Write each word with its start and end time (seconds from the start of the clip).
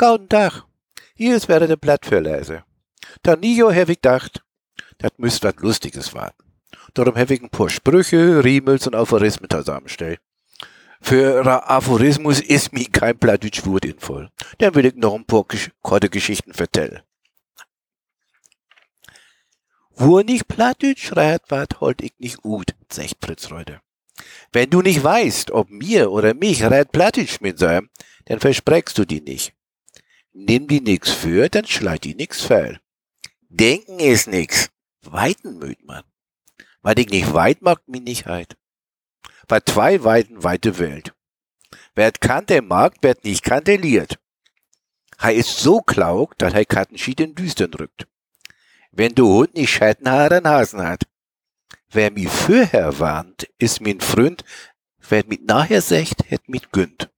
Gauden 0.00 0.28
Tag. 0.28 0.62
Hier 1.16 1.34
ist 1.34 1.48
wieder 1.48 1.66
der 1.66 1.74
Blatt 1.74 2.06
für 2.06 2.20
Leise. 2.20 2.62
Da 3.24 3.34
Nio 3.34 3.74
hab 3.74 3.88
ich 3.88 4.00
gedacht, 4.00 4.44
das 4.98 5.10
müsst 5.16 5.42
was 5.42 5.56
Lustiges 5.56 6.14
warten. 6.14 6.44
Darum 6.94 7.16
hab 7.16 7.32
ich 7.32 7.42
ein 7.42 7.50
paar 7.50 7.68
Sprüche, 7.68 8.44
Riemels 8.44 8.86
und 8.86 8.94
Aphorismen 8.94 9.50
zusammengestellt. 9.50 10.20
Für 11.00 11.44
Aphorismus 11.68 12.40
ist 12.40 12.72
mir 12.72 12.84
kein 12.84 13.18
Plattdeutsch 13.18 13.66
Wort 13.66 13.86
voll. 13.98 14.30
Dann 14.58 14.76
will 14.76 14.86
ich 14.86 14.94
noch 14.94 15.16
ein 15.16 15.24
paar 15.24 15.44
korte 15.82 16.08
Geschichten 16.08 16.54
vertellen. 16.54 17.02
Wo 19.96 20.20
nicht 20.20 20.46
Plattdeutsch 20.46 21.08
schreit, 21.08 21.42
wat 21.48 21.80
holt 21.80 22.02
ich 22.02 22.14
nicht 22.18 22.40
gut, 22.42 22.72
sagt 22.88 23.16
Fritz 23.20 23.50
Reuter. 23.50 23.80
Wenn 24.52 24.70
du 24.70 24.80
nicht 24.80 25.02
weißt, 25.02 25.50
ob 25.50 25.70
mir 25.70 26.12
oder 26.12 26.34
mich 26.34 26.62
rät 26.62 26.92
Plattdeutsch 26.92 27.40
mit 27.40 27.58
sein, 27.58 27.88
dann 28.26 28.38
versprechst 28.38 28.96
du 28.96 29.04
die 29.04 29.20
nicht. 29.20 29.57
Nimm 30.40 30.68
die 30.68 30.80
nix 30.80 31.10
für, 31.10 31.48
dann 31.48 31.66
schleit 31.66 32.04
die 32.04 32.14
nix 32.14 32.42
fehl. 32.42 32.78
Denken 33.48 33.98
ist 33.98 34.28
nix. 34.28 34.70
Weiten 35.02 35.58
müht 35.58 35.84
man. 35.84 36.04
Weil 36.80 37.00
ich 37.00 37.08
nicht 37.08 37.34
weit 37.34 37.60
mag, 37.60 37.80
mich 37.88 38.02
nicht 38.02 38.26
heit. 38.26 38.56
War 39.48 39.66
zwei 39.66 40.04
Weiten 40.04 40.44
weite 40.44 40.78
Welt. 40.78 41.12
Wer 41.96 42.12
kann, 42.12 42.46
der 42.46 42.62
mag, 42.62 42.94
wer 43.00 43.16
nicht 43.24 43.42
kann, 43.42 43.64
der 43.64 43.78
liert. 43.78 44.20
Hei 45.20 45.34
ist 45.34 45.58
so 45.58 45.80
klaug, 45.80 46.38
dass 46.38 46.54
hei 46.54 46.64
Kattenschied 46.64 47.18
in 47.18 47.34
Düstern 47.34 47.74
rückt. 47.74 48.06
Wenn 48.92 49.16
du 49.16 49.26
Hund 49.26 49.54
nicht 49.54 49.70
Schattenhaare 49.72 50.36
an 50.36 50.46
Hasen 50.46 50.82
hat. 50.82 51.02
Wer 51.90 52.12
mi 52.12 52.26
vorher 52.26 53.00
warnt, 53.00 53.48
ist 53.58 53.80
min 53.80 54.00
Freund, 54.00 54.44
wer 55.00 55.24
mit 55.26 55.44
nachher 55.44 55.82
secht, 55.82 56.30
het 56.30 56.48
mit 56.48 56.70
gönnt. 56.70 57.10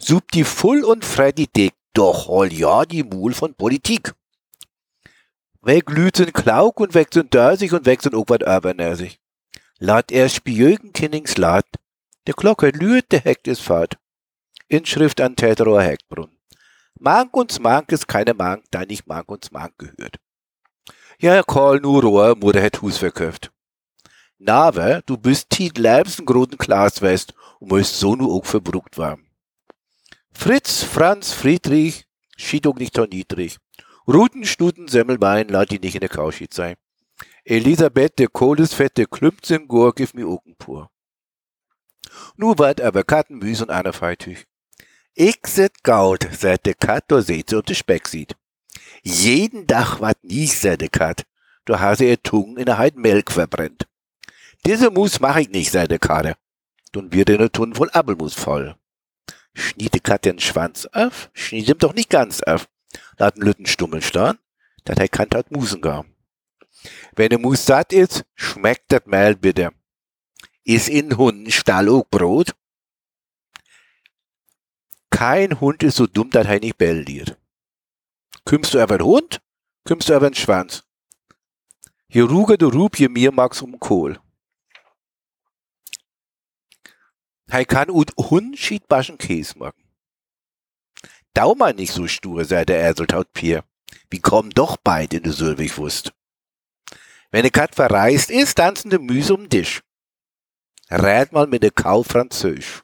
Sub 0.00 0.30
die 0.32 0.44
voll 0.44 0.84
und 0.84 1.04
frei 1.04 1.32
die 1.32 1.48
Deck, 1.48 1.74
doch 1.92 2.28
hol 2.28 2.52
ja 2.52 2.84
die 2.84 3.02
Mul 3.02 3.34
von 3.34 3.54
Politik. 3.54 4.14
Weg 5.60 5.90
lüten 5.90 6.32
Klauk 6.32 6.80
und 6.80 6.94
weg 6.94 7.08
sind 7.12 7.34
Dörsig 7.34 7.72
und 7.72 7.84
weg 7.84 8.02
sind 8.02 8.14
auch 8.14 8.28
wat 8.28 8.42
Öbernäsig. 8.42 9.18
Lad 9.78 10.12
er 10.12 10.28
Spiögen 10.28 10.92
Kinnings 10.92 11.36
lad, 11.36 11.66
der 12.26 12.34
Glocke 12.34 12.70
lüht, 12.70 13.10
der 13.10 13.20
Heck 13.20 13.46
ist 13.46 13.62
fahrt. 13.62 13.98
Inschrift 14.68 15.20
an 15.20 15.34
Täterower 15.34 15.82
Heckbrunn. 15.82 16.30
Mank 17.00 17.36
und 17.36 17.58
Mank 17.60 17.90
ist 17.92 18.06
keine 18.06 18.34
Mank, 18.34 18.64
da 18.70 18.84
nicht 18.84 19.06
Mank 19.06 19.28
und 19.28 19.50
Mank 19.52 19.78
gehört. 19.78 20.16
Ja, 21.20 21.42
Karl 21.42 21.80
nur 21.80 22.02
Rohr, 22.02 22.36
Mutter 22.36 22.62
hat 22.62 22.82
Hus 22.82 22.98
verkauft. 22.98 23.50
Nave, 24.38 25.02
du 25.06 25.16
bist 25.16 25.50
tiet 25.50 25.78
leibsten 25.78 26.26
großen 26.26 26.58
Glas 26.58 27.02
west 27.02 27.34
und 27.58 27.70
musst 27.70 27.98
so 27.98 28.14
nur 28.14 28.32
auch 28.32 28.46
verbrucht 28.46 28.98
warm. 28.98 29.27
Fritz, 30.40 30.84
Franz, 30.84 31.32
Friedrich, 31.32 32.06
schied 32.36 32.68
auch 32.68 32.76
nicht 32.76 32.94
so 32.94 33.04
niedrig. 33.06 33.58
Ruten, 34.06 34.44
Stuten, 34.44 34.86
Semmelbein, 34.86 35.48
lad 35.48 35.72
die 35.72 35.80
nicht 35.80 35.96
in 35.96 36.00
der 36.00 36.08
Kauschied 36.08 36.54
sein. 36.54 36.76
Elisabeth, 37.44 38.20
der 38.20 38.28
Kohlesfett, 38.28 38.96
der 38.98 39.06
klümpt 39.06 39.50
im 39.50 39.66
Gor, 39.66 39.92
gif 39.96 40.14
mi 40.14 40.22
Oken 40.22 40.54
pur. 40.54 40.90
Nu 42.36 42.54
wart 42.56 42.80
aber 42.80 43.02
Kattenmüs 43.02 43.60
und 43.62 43.70
einer 43.70 43.92
feitüch. 43.92 44.46
Ich 45.12 45.40
set 45.44 45.82
gaut, 45.82 46.28
seit 46.30 46.66
der 46.66 46.74
Kat 46.74 47.10
do 47.10 47.20
seht 47.20 47.52
und 47.52 47.68
de 47.68 47.74
Speck 47.74 48.06
sieht. 48.06 48.36
Jeden 49.02 49.66
Dach 49.66 50.00
wat 50.00 50.22
nicht, 50.22 50.56
seit 50.56 50.82
der 50.82 50.88
Kat. 50.88 51.26
Du 51.64 51.80
hase 51.80 52.04
ihr 52.04 52.22
Tungen 52.22 52.58
in 52.58 52.66
der 52.66 52.78
Heid 52.78 52.94
Melk 52.94 53.32
verbrennt. 53.32 53.88
Diese 54.64 54.92
Mus 54.92 55.18
mach 55.18 55.36
ich 55.36 55.48
nicht, 55.48 55.72
seit 55.72 55.90
der 55.90 55.98
Kade. 55.98 56.36
Nun 56.94 57.12
wird 57.12 57.28
in 57.28 57.38
der 57.38 57.50
Tunnen 57.50 57.74
voll 57.74 57.90
Appelmus 57.90 58.34
voll. 58.34 58.77
Schniet 59.58 59.94
die 59.94 60.00
Kat 60.00 60.24
den 60.24 60.38
Schwanz 60.38 60.86
auf, 60.92 61.30
schniet 61.34 61.68
ihm 61.68 61.78
doch 61.78 61.94
nicht 61.94 62.10
ganz 62.10 62.42
auf. 62.42 62.68
Lad 63.18 63.36
den 63.36 63.42
Lütten 63.42 63.66
Stummel 63.66 64.02
starren, 64.02 64.38
dat 64.84 64.98
er 64.98 65.08
kant 65.08 65.34
hat 65.34 65.50
Musen 65.50 65.80
gar. 65.80 66.06
Wenn 67.16 67.30
der 67.30 67.40
Mus 67.40 67.66
satt 67.66 67.92
ist, 67.92 68.24
schmeckt 68.34 68.92
das 68.92 69.06
Mehl 69.06 69.34
bitte. 69.34 69.72
Ist 70.64 70.88
in 70.88 71.16
Hunden 71.16 71.50
Stall 71.50 71.88
auch 71.88 72.04
Brot? 72.08 72.54
Kein 75.10 75.60
Hund 75.60 75.82
ist 75.82 75.96
so 75.96 76.06
dumm, 76.06 76.30
dass 76.30 76.46
er 76.46 76.60
nicht 76.60 76.78
belliert. 76.78 77.36
Kümmst 78.44 78.74
du 78.74 78.78
aber 78.78 78.94
einen 78.94 79.04
Hund? 79.04 79.40
Kümmst 79.84 80.08
du 80.08 80.14
aber 80.14 80.26
einen 80.26 80.34
Schwanz? 80.34 80.84
Hier 82.08 82.24
ruge 82.24 82.56
du 82.56 82.68
Rub, 82.68 82.96
hier 82.96 83.10
mir 83.10 83.32
mag's 83.32 83.60
um 83.60 83.78
Kohl. 83.80 84.20
Hei 87.50 87.64
kann 87.64 87.90
ut 87.90 88.12
Hund 88.16 88.58
schied 88.58 88.88
baschen 88.88 89.16
Käse 89.16 89.58
machen. 89.58 89.82
Daumer 91.32 91.72
nicht 91.72 91.92
so 91.92 92.06
stur, 92.06 92.44
sei 92.44 92.64
der 92.64 92.80
Erseltaut 92.80 93.32
Pier. 93.32 93.64
Wie 94.10 94.20
kommen 94.20 94.50
doch 94.50 94.76
beid 94.76 95.14
in 95.14 95.22
de 95.22 95.32
Sülwig-Wust. 95.32 96.12
Wenn 97.30 97.42
de 97.42 97.50
Kat 97.50 97.74
verreist 97.74 98.30
ist, 98.30 98.56
tanzen 98.56 98.90
de 98.90 98.98
Müse 98.98 99.34
um 99.34 99.48
Tisch. 99.48 99.82
Rät 100.90 101.32
mal 101.32 101.46
mit 101.46 101.62
de 101.62 101.70
Kau 101.70 102.02
Französisch. 102.02 102.82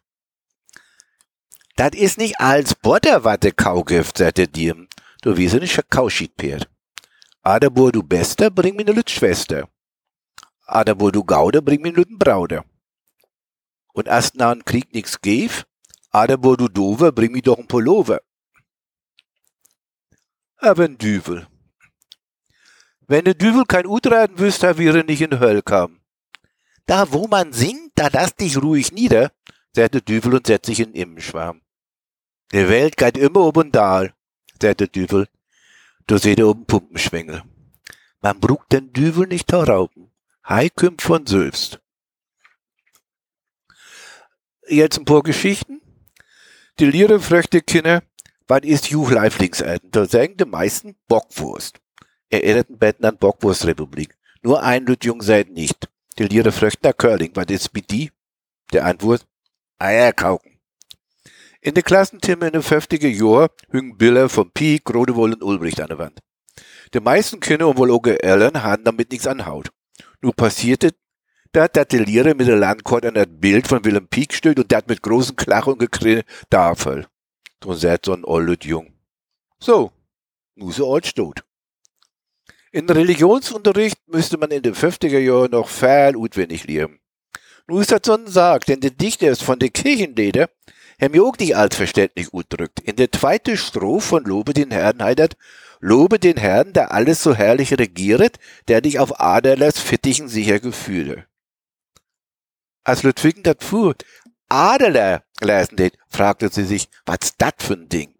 Dat 1.77 1.95
is 1.95 2.17
nicht 2.17 2.39
als 2.41 2.75
Butter, 2.75 3.25
wat 3.25 3.43
de 3.43 3.53
Kau 3.53 3.83
gift, 3.83 4.19
sagte 4.19 4.47
dir. 4.47 4.87
Du 5.23 5.37
wiese 5.37 5.57
nicht 5.57 5.91
Kauschied 5.91 6.33
Pferd. 6.39 6.71
Aderbur 7.43 7.93
du 7.93 8.03
Bester, 8.03 8.51
bring 8.51 8.77
mir 8.77 8.85
ne 8.85 8.93
Lütschwester. 8.93 9.69
Aderbur 10.67 11.13
du 11.13 11.25
Gauder, 11.25 11.61
bring 11.61 11.83
mir 11.83 11.93
Lütten 11.93 12.19
Brauder. 12.19 12.65
Und 13.95 14.09
erst 14.09 14.35
nach 14.35 14.53
n 14.53 14.65
Krieg 14.65 14.93
nix 14.93 15.21
gäf, 15.21 15.67
Aderbur 16.11 16.57
du 16.57 16.69
Dover, 16.69 17.13
bring 17.13 17.33
mir 17.33 17.43
doch 17.43 17.59
n 17.59 17.69
Pullover. 17.69 18.21
Aber 20.57 20.85
n 20.85 20.99
Düvel. 20.99 21.47
Wenn 23.07 23.25
de 23.25 23.35
Düvel 23.35 23.65
kein 23.65 23.87
Utraten 23.87 24.39
wüsst, 24.39 24.65
da 24.65 24.77
wäre 24.79 25.05
nicht 25.05 25.23
in 25.23 25.39
Höll 25.39 25.63
kam. 25.63 26.01
Da, 26.87 27.13
wo 27.13 27.29
man 27.29 27.53
singt, 27.53 27.93
da 27.95 28.09
lass 28.13 28.35
dich 28.35 28.61
ruhig 28.61 28.91
nieder, 28.93 29.31
sagte 29.73 30.03
Düvel 30.03 30.35
und 30.35 30.47
setzt 30.47 30.67
sich 30.67 30.81
in 30.81 30.93
Immenschwarm. 30.93 31.63
Die 32.53 32.69
Welt 32.69 32.97
geht 32.97 33.17
immer 33.17 33.41
ob 33.41 33.57
und 33.57 33.73
dal, 33.73 34.13
sagte 34.61 34.89
Düvel. 34.89 35.29
Du 36.07 36.19
seht 36.19 36.39
ihr 36.39 36.49
oben 36.49 36.67
Pumpenschwengel. 36.67 37.43
Man 38.21 38.41
brugt 38.41 38.73
den 38.73 38.93
Düvel 38.93 39.29
nicht 39.29 39.53
rauben. 39.53 40.11
Hei 40.47 40.69
kümmt 40.69 41.01
von 41.01 41.27
Sülfst. 41.27 41.81
Jetzt 44.69 44.99
ein 44.99 45.05
paar 45.05 45.23
Geschichten. 45.23 45.83
Die 46.79 46.87
Liere 46.87 47.21
fröchte 47.21 47.61
Kinder, 47.61 48.03
wann 48.49 48.63
ist 48.63 48.89
Juch 48.89 49.11
Leiflingsalten? 49.11 49.91
Da 49.91 50.07
sagen 50.07 50.37
die 50.39 50.47
meisten 50.47 50.97
Bockwurst. 51.07 51.81
Erinnerten 52.31 52.79
Betten 52.79 53.05
an 53.05 53.19
Bockwurstrepublik. 53.19 54.17
Nur 54.43 54.63
ein 54.63 54.87
Lütjung 54.87 55.21
seid 55.21 55.51
nicht. 55.51 55.89
Die 56.19 56.25
Liere 56.25 56.51
fröchten 56.51 56.93
Curling, 56.97 57.33
was 57.35 57.47
ist 57.49 57.75
mit 57.75 57.91
die? 57.91 58.11
Der 58.73 58.87
Antwort, 58.87 59.27
Eier 59.79 60.13
kauken. 60.13 60.59
In 61.61 61.75
der 61.75 61.83
Klassentimme 61.83 62.47
in 62.47 62.53
den 62.55 62.63
50er 62.63 63.09
Jahren 63.09 63.49
hingen 63.71 63.99
Bilder 63.99 64.29
von 64.29 64.51
Pieck, 64.51 64.89
Rodewoll 64.93 65.35
und 65.35 65.43
Ulbricht 65.43 65.81
an 65.81 65.89
der 65.89 65.99
Wand. 65.99 66.21
Die 66.95 67.01
meisten 67.01 67.41
Kinder 67.41 67.69
und 67.69 67.77
wohl 67.77 67.91
auch 67.91 68.07
Ellen 68.07 68.63
hatten 68.63 68.85
damit 68.85 69.11
nichts 69.11 69.27
anhaut. 69.27 69.71
Nur 70.21 70.35
passierte, 70.35 70.95
da 71.55 71.69
dat 71.69 71.93
die 71.93 71.99
Lehrer 71.99 72.35
mit 72.35 72.49
der 72.49 72.57
Landkarte 72.57 73.09
an 73.09 73.15
das 73.15 73.29
Bild 73.29 73.69
von 73.69 73.85
Willem 73.85 74.09
Pieck 74.09 74.35
steht 74.35 74.59
und 74.59 74.73
dat 74.73 74.89
mit 74.89 75.03
großen 75.03 75.37
Klach 75.37 75.67
und 75.67 75.79
Gekrinne 75.79 76.25
da 76.51 76.75
fällt. 76.75 77.09
Drum 77.61 77.77
sagt 77.77 78.07
so 78.07 78.13
ein 78.13 78.25
oldet 78.25 78.65
Jung. 78.65 78.93
So, 79.61 79.93
nu 80.57 80.73
so 80.73 80.93
alt 80.93 81.07
steht. 81.07 81.45
In 82.73 82.91
Religionsunterricht 82.91 83.99
müsste 84.09 84.37
man 84.37 84.51
in 84.51 84.63
den 84.63 84.75
50er 84.75 85.19
Jahren 85.19 85.53
noch 85.53 85.69
fehl 85.69 86.17
utwendig 86.17 86.67
lernen. 86.67 86.99
Nu 87.69 87.79
ist 87.79 87.93
das 87.93 88.01
so 88.05 88.15
ein 88.15 88.27
Sarg, 88.27 88.67
denn 88.67 88.81
der 88.81 88.91
Dichter 88.91 89.29
ist 89.31 89.45
von 89.45 89.61
der 89.61 89.71
Kirchenleder, 89.71 90.51
Herr 90.99 91.09
mir 91.09 91.23
auch 91.23 91.39
nicht 91.39 91.57
altverständlich 91.57 92.29
drückt. 92.49 92.81
In 92.81 92.97
der 92.97 93.11
zweiten 93.13 93.57
Strophe 93.57 94.07
von 94.07 94.25
Lobe 94.25 94.55
den 94.55 94.71
Herrn 94.71 95.03
heidert, 95.03 95.37
Lobe 95.81 96.19
den 96.19 96.37
Herrn, 96.37 96.73
der 96.73 96.93
alles 96.93 97.23
so 97.23 97.35
herrlich 97.35 97.79
regieret, 97.79 98.39
der 98.69 98.81
dich 98.81 98.99
auf 98.99 99.21
Aderlers 99.21 99.79
Fittichen 99.79 100.29
sicher 100.29 100.59
gefühle. 100.59 101.27
Als 102.85 103.03
Ludwigen 103.03 103.43
dat 103.43 103.65
fuhr, 103.65 103.95
Adeler, 104.49 105.25
lesen 105.41 105.77
det, 105.77 105.97
fragte 106.09 106.51
sie 106.51 106.65
sich, 106.65 106.89
was 107.07 107.37
dat 107.39 107.63
für 107.63 107.75
ein 107.75 107.89
Ding? 107.89 108.15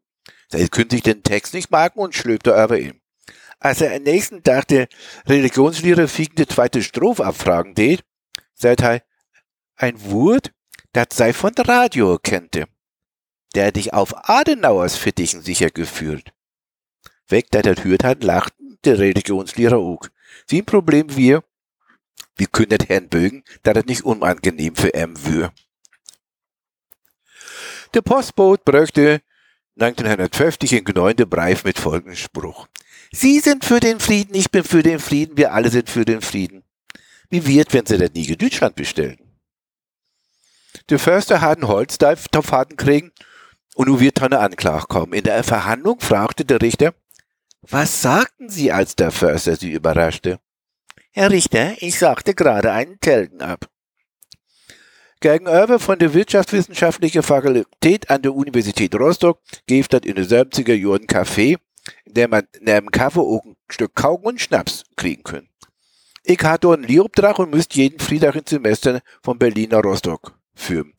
Sie 0.49 0.59
sich 0.91 1.03
den 1.03 1.23
Text 1.23 1.55
nicht 1.55 1.71
merken 1.71 2.01
und 2.01 2.15
schlöbte 2.15 2.55
aber 2.55 2.79
ihm. 2.79 3.01
Als 3.61 3.81
er 3.81 3.95
am 3.95 4.03
nächsten 4.03 4.43
Tag 4.43 4.69
der 4.69 4.89
Religionslehrer 5.27 6.09
fiegende 6.09 6.47
zweite 6.47 6.83
Strophe 6.83 7.25
abfragen 7.25 7.75
det, 7.75 8.05
sagt 8.55 8.83
er, 8.83 9.03
ein 9.77 10.11
Wort, 10.11 10.53
das 10.93 11.09
sei 11.13 11.33
von 11.33 11.53
Radio 11.57 12.19
kennte, 12.19 12.67
der 13.55 13.73
dich 13.73 13.93
auf 13.93 14.29
Adenauers 14.29 14.97
Fittichen 14.97 15.43
sicher 15.43 15.71
geführt. 15.71 16.33
Weg, 17.29 17.51
der 17.51 17.63
das 17.63 17.85
hört 17.85 18.05
hat, 18.05 18.23
lachten 18.23 18.79
der 18.85 18.99
Religionslehrer 18.99 19.79
auch. 19.79 20.07
Sie 20.47 20.61
ein 20.61 20.67
Problem 20.67 21.17
wir, 21.17 21.43
wie 22.37 22.47
kündet 22.47 22.89
Herrn 22.89 23.09
Bögen, 23.09 23.45
da 23.63 23.73
das 23.73 23.87
nicht 23.87 24.05
unangenehm 24.05 24.75
für 24.75 24.95
em 24.95 25.15
wür. 25.25 25.53
Der 27.95 28.03
Postboot 28.03 28.65
bräuchte 28.65 29.23
1950 29.77 30.73
in 30.73 30.85
Gneunde 30.85 31.27
Breif 31.27 31.65
mit 31.65 31.79
folgendem 31.79 32.17
Spruch. 32.17 32.67
Sie 33.13 33.39
sind 33.41 33.65
für 33.65 33.81
den 33.81 34.01
Frieden, 34.01 34.35
ich 34.35 34.51
bin 34.51 34.65
für 34.65 34.83
den 34.83 34.99
Frieden, 34.99 35.37
wir 35.37 35.53
alle 35.53 35.71
sind 35.71 35.89
für 35.89 36.05
den 36.05 36.21
Frieden. 36.21 36.65
Wie 37.31 37.47
wird, 37.47 37.73
wenn 37.73 37.87
sie 37.87 37.99
das 37.99 38.13
nie 38.13 38.25
in 38.27 38.39
Deutschland 38.39 38.75
bestellen? 38.77 39.19
Der 40.91 40.99
Förster 40.99 41.41
hat 41.41 41.59
einen 41.59 41.69
Holzdampffaden 41.69 42.77
kriegen 42.77 43.13
und 43.75 43.89
nun 43.89 44.01
wird 44.01 44.21
eine 44.23 44.41
Anklage 44.41 44.87
kommen. 44.87 45.13
In 45.13 45.25
der 45.25 45.43
Verhandlung 45.45 46.01
fragte 46.01 46.45
der 46.45 46.61
Richter, 46.61 46.95
was 47.63 48.03
sagten 48.03 48.51
Sie, 48.51 48.73
als 48.73 48.95
der 48.95 49.11
Förster 49.11 49.57
Sie 49.57 49.73
überraschte? 49.73 50.39
Herr 51.17 51.31
Richter, 51.31 51.81
ich 51.81 51.97
sagte 51.97 52.35
gerade 52.35 52.73
einen 52.73 52.99
Telgen 52.99 53.41
ab. 53.41 53.71
Gegenüber 55.21 55.79
von 55.79 55.97
der 55.97 56.13
Wirtschaftswissenschaftlichen 56.13 57.23
Fakultät 57.23 58.11
an 58.11 58.23
der 58.23 58.35
Universität 58.35 58.97
Rostock 58.97 59.39
gibt 59.69 59.95
es 59.95 60.01
in 60.01 60.17
den 60.17 60.25
70er 60.25 60.75
Jahren 60.75 61.07
Café, 61.07 61.59
in 62.05 62.15
dem 62.15 62.31
man 62.31 62.49
neben 62.61 62.91
Kaffee 62.91 63.21
auch 63.21 63.45
ein 63.45 63.55
Stück 63.71 63.95
Kaugen 63.95 64.27
und 64.27 64.41
Schnaps 64.41 64.83
kriegen 64.97 65.23
kann. 65.23 65.49
Ich 66.25 66.43
hatte 66.43 66.73
einen 66.73 66.83
Lehrobdrach 66.83 67.39
und 67.39 67.53
müsste 67.53 67.79
jeden 67.79 68.01
Freitag 68.01 68.35
im 68.35 68.43
Semester 68.45 69.01
von 69.23 69.39
Berlin 69.39 69.71
nach 69.71 69.85
Rostock 69.85 70.37
führen. 70.57 70.95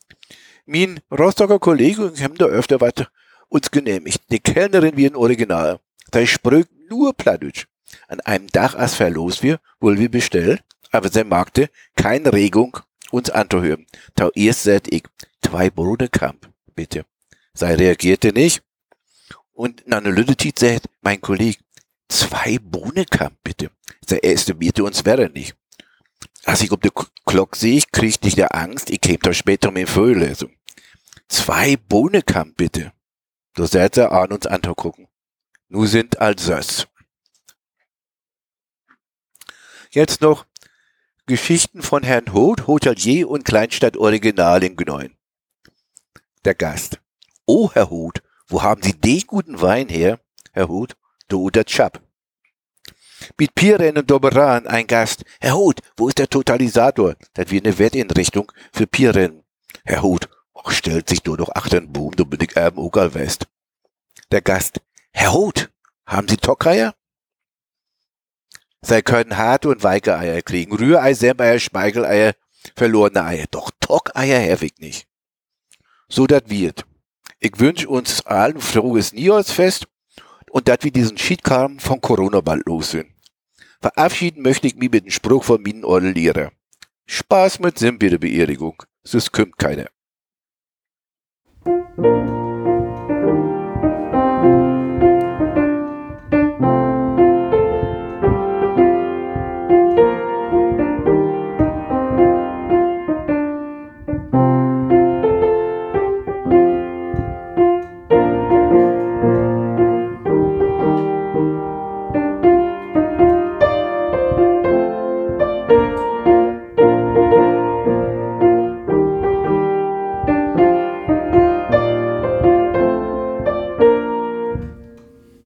Mein 0.65 1.01
Rostocker 1.11 1.59
Kollege 1.59 2.13
haben 2.21 2.37
da 2.37 2.45
öfter 2.45 2.79
was 2.79 3.05
uns 3.49 3.69
genehmigt. 3.69 4.23
Die 4.31 4.39
Kellnerin 4.39 4.95
wie 4.95 5.07
ein 5.07 5.17
Original. 5.17 5.81
Da 6.11 6.25
sprüht 6.25 6.69
nur 6.89 7.13
Plattdeutsch. 7.13 7.67
An 8.07 8.19
einem 8.21 8.47
Dach, 8.47 8.75
als 8.75 8.95
verlos 8.95 9.43
wir, 9.43 9.59
wohl 9.79 9.97
wir 9.99 10.09
bestellen, 10.09 10.59
aber 10.91 11.09
sie 11.09 11.23
magte 11.23 11.69
keine 11.95 12.33
Regung 12.33 12.77
uns 13.11 13.29
anzuhören. 13.29 13.85
Da 14.15 14.29
erst 14.35 14.63
seit 14.63 14.91
ich, 14.91 15.03
zwei 15.41 15.69
Bruder 15.69 16.07
Kamp, 16.07 16.49
bitte. 16.75 17.05
Sei 17.53 17.75
reagierte 17.75 18.33
nicht. 18.33 18.61
Und 19.53 19.87
Nanne 19.87 20.09
Lüdetit 20.09 20.59
sagt, 20.59 20.89
mein 21.01 21.21
Kollege, 21.21 21.59
zwei 22.09 22.57
Bohnenkamp, 22.61 23.37
bitte. 23.43 23.71
Der 24.09 24.23
estimierte 24.23 24.83
uns 24.83 25.05
wäre 25.05 25.29
nicht. 25.29 25.55
Als 26.43 26.61
ich 26.61 26.71
ob 26.71 26.81
die 26.81 26.91
Glock 27.25 27.55
sehe, 27.55 27.81
krieg 27.91 28.17
ich 28.23 28.35
der 28.35 28.53
Angst, 28.53 28.89
ich 28.89 29.01
käme 29.01 29.19
da 29.19 29.33
später 29.33 29.71
mit 29.71 29.89
Vögel. 29.89 30.27
Also, 30.27 30.49
zwei 31.27 31.77
Bohnenkamp, 31.77 32.57
bitte. 32.57 32.91
Da 33.55 33.65
seid 33.65 33.97
ihr 33.97 34.11
an 34.11 34.33
uns 34.33 34.45
anzugucken. 34.45 35.07
Nu 35.69 35.85
sind 35.85 36.19
als 36.19 36.45
Jetzt 39.95 40.19
noch 40.19 40.45
Geschichten 41.25 41.81
von 41.81 42.03
Herrn 42.03 42.33
Hoth, 42.33 42.67
Hotelier 42.67 43.29
und 43.29 43.45
Kleinstadt 43.45 43.95
Original 43.95 44.61
in 44.61 44.75
Gneuen. 44.75 45.15
Der 46.43 46.53
Gast. 46.53 46.99
Oh, 47.45 47.71
Herr 47.71 47.89
Hoth, 47.89 48.21
wo 48.49 48.61
haben 48.61 48.83
Sie 48.83 48.91
den 48.91 49.21
guten 49.25 49.61
Wein 49.61 49.87
her? 49.87 50.19
Herr 50.51 50.67
Hoth, 50.67 50.97
du 51.29 51.49
der 51.49 51.63
Chap. 51.63 52.01
Mit 53.39 53.55
Pieren 53.55 53.97
und 53.97 54.11
Doberan 54.11 54.67
ein 54.67 54.85
Gast. 54.85 55.23
Herr 55.39 55.55
Hoth, 55.55 55.79
wo 55.95 56.09
ist 56.09 56.17
der 56.17 56.27
Totalisator? 56.27 57.15
Das 57.33 57.49
wird 57.49 57.65
eine 57.65 57.79
Wettinrichtung 57.79 58.51
für 58.73 58.87
Pieren. 58.87 59.45
Herr 59.85 60.01
Hoth, 60.01 60.27
och, 60.53 60.73
stellt 60.73 61.07
sich 61.07 61.23
nur 61.23 61.37
noch 61.37 61.55
achtern 61.55 61.93
Boom, 61.93 62.11
du 62.17 62.25
ich 62.37 62.57
Erben 62.57 62.83
West. 63.13 63.47
Der 64.29 64.41
Gast. 64.41 64.81
Herr 65.13 65.31
Hoth, 65.31 65.69
haben 66.05 66.27
Sie 66.27 66.35
Tockreier? 66.35 66.95
Sie 68.87 69.01
können 69.01 69.35
harte 69.35 69.69
und 69.69 69.81
weike 69.81 70.15
Eier 70.15 70.43
kriegen. 70.43 70.75
Rührei, 70.75 71.15
Semmeier, 71.15 71.57
Schmeicheleier, 71.57 72.33
verlorene 72.75 73.23
Eier. 73.23 73.45
Doch 73.49 73.71
Tockeier 73.79 74.39
herwig 74.39 74.79
nicht. 74.79 75.07
So 76.07 76.27
dat 76.27 76.51
wird. 76.51 76.85
Ich 77.39 77.59
wünsch 77.59 77.87
uns 77.87 78.23
allen 78.27 78.61
frohes 78.61 79.11
Neujahrsfest 79.11 79.87
und 80.51 80.67
dat 80.67 80.83
wir 80.83 80.91
diesen 80.91 81.17
Schiedkram 81.17 81.79
von 81.79 81.99
Corona 81.99 82.41
bald 82.41 82.67
los 82.67 82.91
sind. 82.91 83.09
Verabschieden 83.81 84.43
möchte 84.43 84.67
ich 84.67 84.75
mich 84.75 84.91
mit 84.91 85.05
dem 85.05 85.11
Spruch 85.11 85.43
von 85.43 85.63
meinen 85.63 86.13
Lehrer. 86.13 86.51
Spaß 87.07 87.59
mit 87.61 87.79
Sinn 87.79 87.97
bei 87.97 88.09
der 88.09 88.19
Beerdigung. 88.19 88.83
Es 89.03 89.31
kümmt 89.31 89.57
keiner. 89.57 89.87